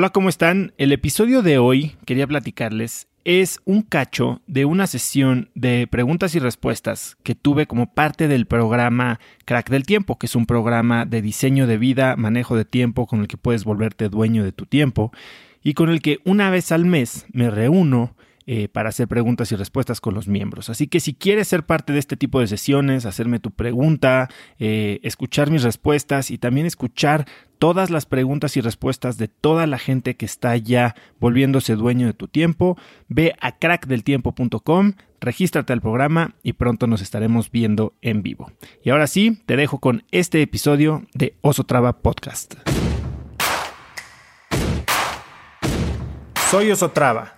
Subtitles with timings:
[0.00, 0.74] Hola, ¿cómo están?
[0.78, 6.38] El episodio de hoy, quería platicarles, es un cacho de una sesión de preguntas y
[6.38, 11.20] respuestas que tuve como parte del programa Crack del Tiempo, que es un programa de
[11.20, 15.10] diseño de vida, manejo de tiempo, con el que puedes volverte dueño de tu tiempo
[15.64, 18.14] y con el que una vez al mes me reúno
[18.50, 20.70] eh, para hacer preguntas y respuestas con los miembros.
[20.70, 25.00] Así que si quieres ser parte de este tipo de sesiones, hacerme tu pregunta, eh,
[25.02, 27.26] escuchar mis respuestas y también escuchar
[27.58, 32.14] todas las preguntas y respuestas de toda la gente que está ya volviéndose dueño de
[32.14, 38.50] tu tiempo, ve a crackdeltiempo.com, regístrate al programa y pronto nos estaremos viendo en vivo.
[38.82, 42.54] Y ahora sí, te dejo con este episodio de Oso Traba Podcast.
[46.50, 47.37] Soy Osotrava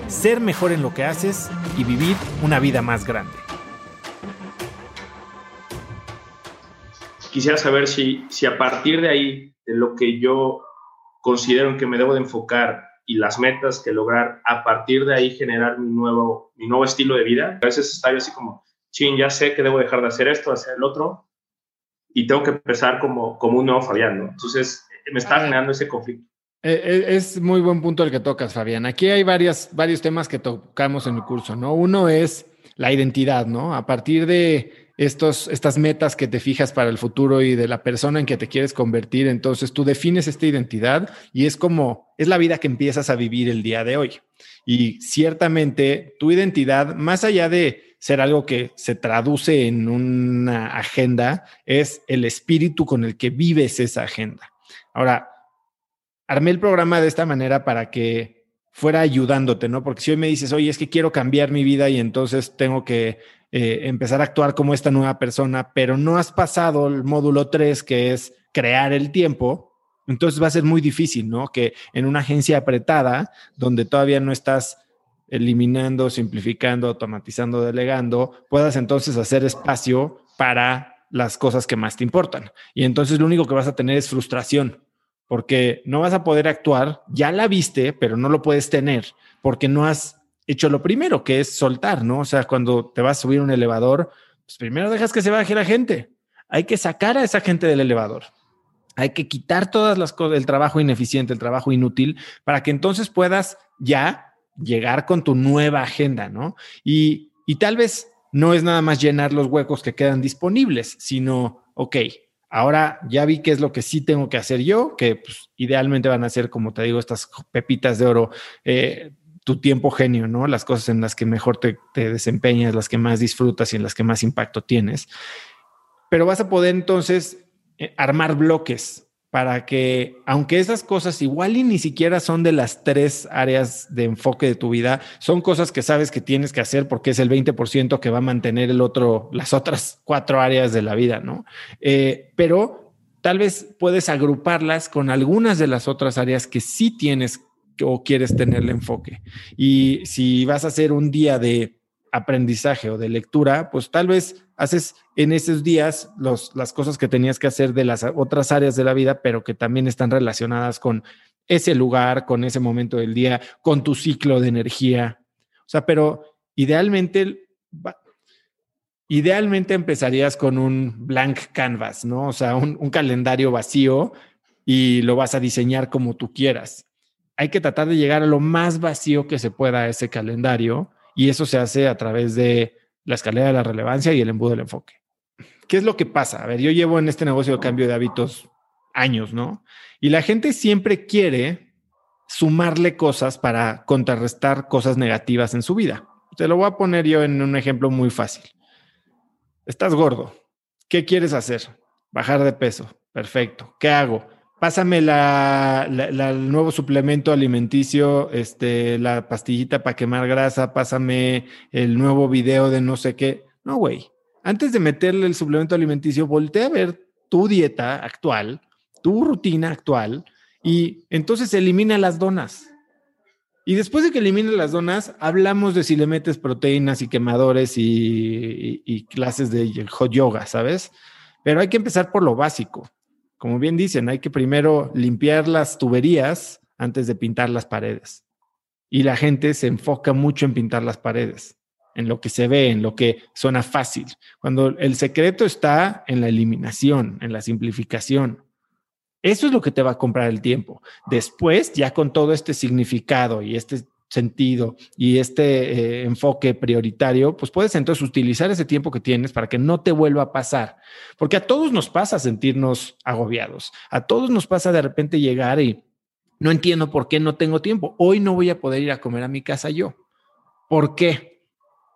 [0.11, 3.33] ser mejor en lo que haces y vivir una vida más grande.
[7.31, 10.63] Quisiera saber si, si a partir de ahí, de lo que yo
[11.21, 15.31] considero que me debo de enfocar y las metas que lograr, a partir de ahí
[15.31, 17.59] generar mi nuevo, mi nuevo estilo de vida.
[17.61, 20.75] A veces está así como, chin, ya sé que debo dejar de hacer esto, hacer
[20.77, 21.27] el otro,
[22.13, 26.30] y tengo que empezar como, como un nuevo Fabián, Entonces, me está generando ese conflicto.
[26.63, 28.85] Eh, eh, es muy buen punto el que tocas, Fabián.
[28.85, 31.73] Aquí hay varias, varios temas que tocamos en el curso, ¿no?
[31.73, 32.45] Uno es
[32.75, 33.75] la identidad, ¿no?
[33.75, 37.81] A partir de estos, estas metas que te fijas para el futuro y de la
[37.81, 42.27] persona en que te quieres convertir, entonces tú defines esta identidad y es como, es
[42.27, 44.19] la vida que empiezas a vivir el día de hoy.
[44.63, 51.45] Y ciertamente tu identidad, más allá de ser algo que se traduce en una agenda,
[51.65, 54.51] es el espíritu con el que vives esa agenda.
[54.93, 55.29] Ahora,
[56.31, 59.83] armé el programa de esta manera para que fuera ayudándote, ¿no?
[59.83, 62.85] Porque si hoy me dices, oye, es que quiero cambiar mi vida y entonces tengo
[62.85, 63.19] que
[63.51, 67.83] eh, empezar a actuar como esta nueva persona, pero no has pasado el módulo 3,
[67.83, 69.73] que es crear el tiempo,
[70.07, 71.49] entonces va a ser muy difícil, ¿no?
[71.49, 74.77] Que en una agencia apretada, donde todavía no estás
[75.27, 82.51] eliminando, simplificando, automatizando, delegando, puedas entonces hacer espacio para las cosas que más te importan.
[82.73, 84.79] Y entonces lo único que vas a tener es frustración
[85.31, 89.05] porque no vas a poder actuar, ya la viste, pero no lo puedes tener
[89.41, 92.19] porque no has hecho lo primero, que es soltar, ¿no?
[92.19, 94.11] O sea, cuando te vas a subir un elevador,
[94.45, 96.11] pues primero dejas que se baje la gente.
[96.49, 98.23] Hay que sacar a esa gente del elevador.
[98.97, 103.07] Hay que quitar todas las cosas, el trabajo ineficiente, el trabajo inútil, para que entonces
[103.07, 106.57] puedas ya llegar con tu nueva agenda, ¿no?
[106.83, 111.63] Y, y tal vez no es nada más llenar los huecos que quedan disponibles, sino,
[111.73, 111.95] ok,
[112.51, 116.09] Ahora ya vi qué es lo que sí tengo que hacer yo, que pues, idealmente
[116.09, 118.29] van a ser, como te digo, estas pepitas de oro,
[118.65, 119.13] eh,
[119.45, 120.45] tu tiempo genio, ¿no?
[120.47, 123.83] Las cosas en las que mejor te, te desempeñas, las que más disfrutas y en
[123.83, 125.07] las que más impacto tienes.
[126.09, 127.45] Pero vas a poder entonces
[127.77, 132.83] eh, armar bloques para que, aunque esas cosas igual y ni siquiera son de las
[132.83, 136.89] tres áreas de enfoque de tu vida, son cosas que sabes que tienes que hacer
[136.89, 140.81] porque es el 20% que va a mantener el otro, las otras cuatro áreas de
[140.81, 141.45] la vida, ¿no?
[141.79, 147.39] Eh, pero tal vez puedes agruparlas con algunas de las otras áreas que sí tienes
[147.81, 149.21] o quieres tener el enfoque.
[149.55, 151.79] Y si vas a hacer un día de
[152.11, 157.39] aprendizaje o de lectura, pues tal vez haces en esos días las cosas que tenías
[157.39, 161.03] que hacer de las otras áreas de la vida, pero que también están relacionadas con
[161.47, 165.19] ese lugar, con ese momento del día, con tu ciclo de energía.
[165.61, 167.47] O sea, pero idealmente,
[169.07, 172.27] idealmente empezarías con un blank canvas, ¿no?
[172.27, 174.13] O sea, un, un calendario vacío
[174.63, 176.85] y lo vas a diseñar como tú quieras.
[177.35, 180.91] Hay que tratar de llegar a lo más vacío que se pueda a ese calendario
[181.15, 184.51] y eso se hace a través de la escalera de la relevancia y el embudo
[184.51, 184.95] del enfoque.
[185.67, 186.43] ¿Qué es lo que pasa?
[186.43, 188.49] A ver, yo llevo en este negocio de cambio de hábitos
[188.93, 189.63] años, ¿no?
[189.99, 191.73] Y la gente siempre quiere
[192.27, 196.07] sumarle cosas para contrarrestar cosas negativas en su vida.
[196.37, 198.43] Te lo voy a poner yo en un ejemplo muy fácil.
[199.65, 200.33] Estás gordo.
[200.87, 201.77] ¿Qué quieres hacer?
[202.11, 202.89] Bajar de peso.
[203.11, 203.75] Perfecto.
[203.79, 204.27] ¿Qué hago?
[204.61, 212.29] Pásame la, el nuevo suplemento alimenticio, este, la pastillita para quemar grasa, pásame el nuevo
[212.29, 213.43] video de no sé qué.
[213.63, 214.11] No, güey.
[214.43, 218.61] Antes de meterle el suplemento alimenticio, voltea a ver tu dieta actual,
[219.01, 220.25] tu rutina actual,
[220.63, 222.69] y entonces elimina las donas.
[223.65, 227.73] Y después de que elimines las donas, hablamos de si le metes proteínas y quemadores
[227.77, 230.91] y, clases de hot yoga, ¿sabes?
[231.43, 232.87] Pero hay que empezar por lo básico.
[233.41, 238.23] Como bien dicen, hay que primero limpiar las tuberías antes de pintar las paredes.
[238.87, 241.57] Y la gente se enfoca mucho en pintar las paredes,
[241.95, 244.05] en lo que se ve, en lo que suena fácil.
[244.39, 248.45] Cuando el secreto está en la eliminación, en la simplificación.
[249.23, 250.83] Eso es lo que te va a comprar el tiempo.
[251.07, 253.81] Después, ya con todo este significado y este
[254.11, 259.47] sentido y este eh, enfoque prioritario, pues puedes entonces utilizar ese tiempo que tienes para
[259.47, 260.75] que no te vuelva a pasar.
[261.17, 263.71] Porque a todos nos pasa sentirnos agobiados.
[263.89, 265.85] A todos nos pasa de repente llegar y
[266.39, 267.95] no entiendo por qué no tengo tiempo.
[267.97, 269.95] Hoy no voy a poder ir a comer a mi casa yo.
[270.67, 271.45] ¿Por qué?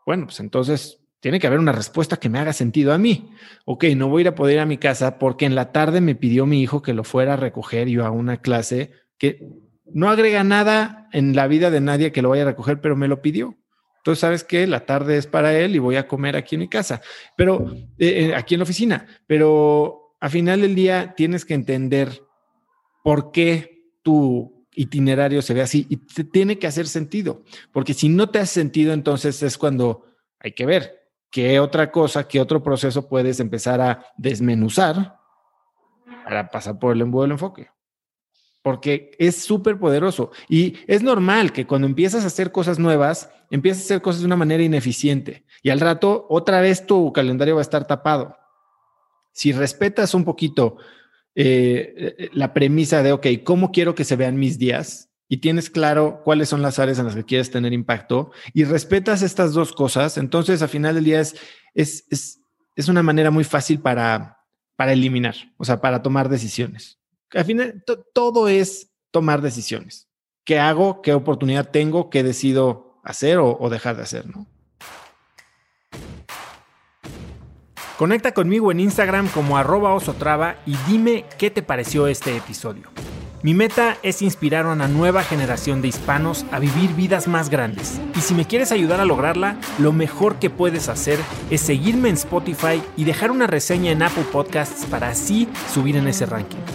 [0.05, 3.29] Bueno, pues entonces tiene que haber una respuesta que me haga sentido a mí.
[3.65, 5.99] Ok, no voy a ir a poder ir a mi casa porque en la tarde
[5.99, 9.64] me pidió mi hijo que lo fuera a recoger yo a una clase que
[9.95, 13.07] no agrega nada en la vida de nadie que lo vaya a recoger, pero me
[13.07, 13.55] lo pidió.
[13.99, 14.67] Entonces, ¿sabes qué?
[14.67, 17.01] La tarde es para él y voy a comer aquí en mi casa,
[17.37, 19.07] pero eh, eh, aquí en la oficina.
[19.25, 22.21] Pero a final del día tienes que entender
[23.03, 28.09] por qué tu itinerario se ve así y te tiene que hacer sentido, porque si
[28.09, 30.05] no te hace sentido, entonces es cuando
[30.39, 31.05] hay que ver
[31.35, 35.17] ¿qué otra cosa, qué otro proceso puedes empezar a desmenuzar
[36.23, 37.69] para pasar por el embudo del enfoque?
[38.65, 43.83] Porque es súper poderoso y es normal que cuando empiezas a hacer cosas nuevas, empieces
[43.83, 47.61] a hacer cosas de una manera ineficiente y al rato otra vez tu calendario va
[47.61, 48.35] a estar tapado.
[49.31, 50.77] Si respetas un poquito
[51.35, 55.11] eh, la premisa de, ok, ¿cómo quiero que se vean mis días?
[55.27, 59.21] y tienes claro cuáles son las áreas en las que quieres tener impacto y respetas
[59.21, 61.35] estas dos cosas, entonces al final del día es,
[61.73, 62.05] es,
[62.75, 64.37] es, una manera muy fácil para,
[64.75, 66.99] para eliminar, o sea, para tomar decisiones.
[67.35, 67.83] Al final,
[68.13, 70.07] todo es tomar decisiones.
[70.45, 71.01] ¿Qué hago?
[71.01, 72.09] ¿Qué oportunidad tengo?
[72.09, 74.25] ¿Qué decido hacer o, dejar de hacer?
[77.97, 82.89] Conecta conmigo en Instagram como arroba osotrava y dime qué te pareció este episodio.
[83.41, 87.99] Mi meta es inspirar a una nueva generación de hispanos a vivir vidas más grandes.
[88.15, 92.15] Y si me quieres ayudar a lograrla, lo mejor que puedes hacer es seguirme en
[92.15, 96.74] Spotify y dejar una reseña en Apple Podcasts para así subir en ese ranking.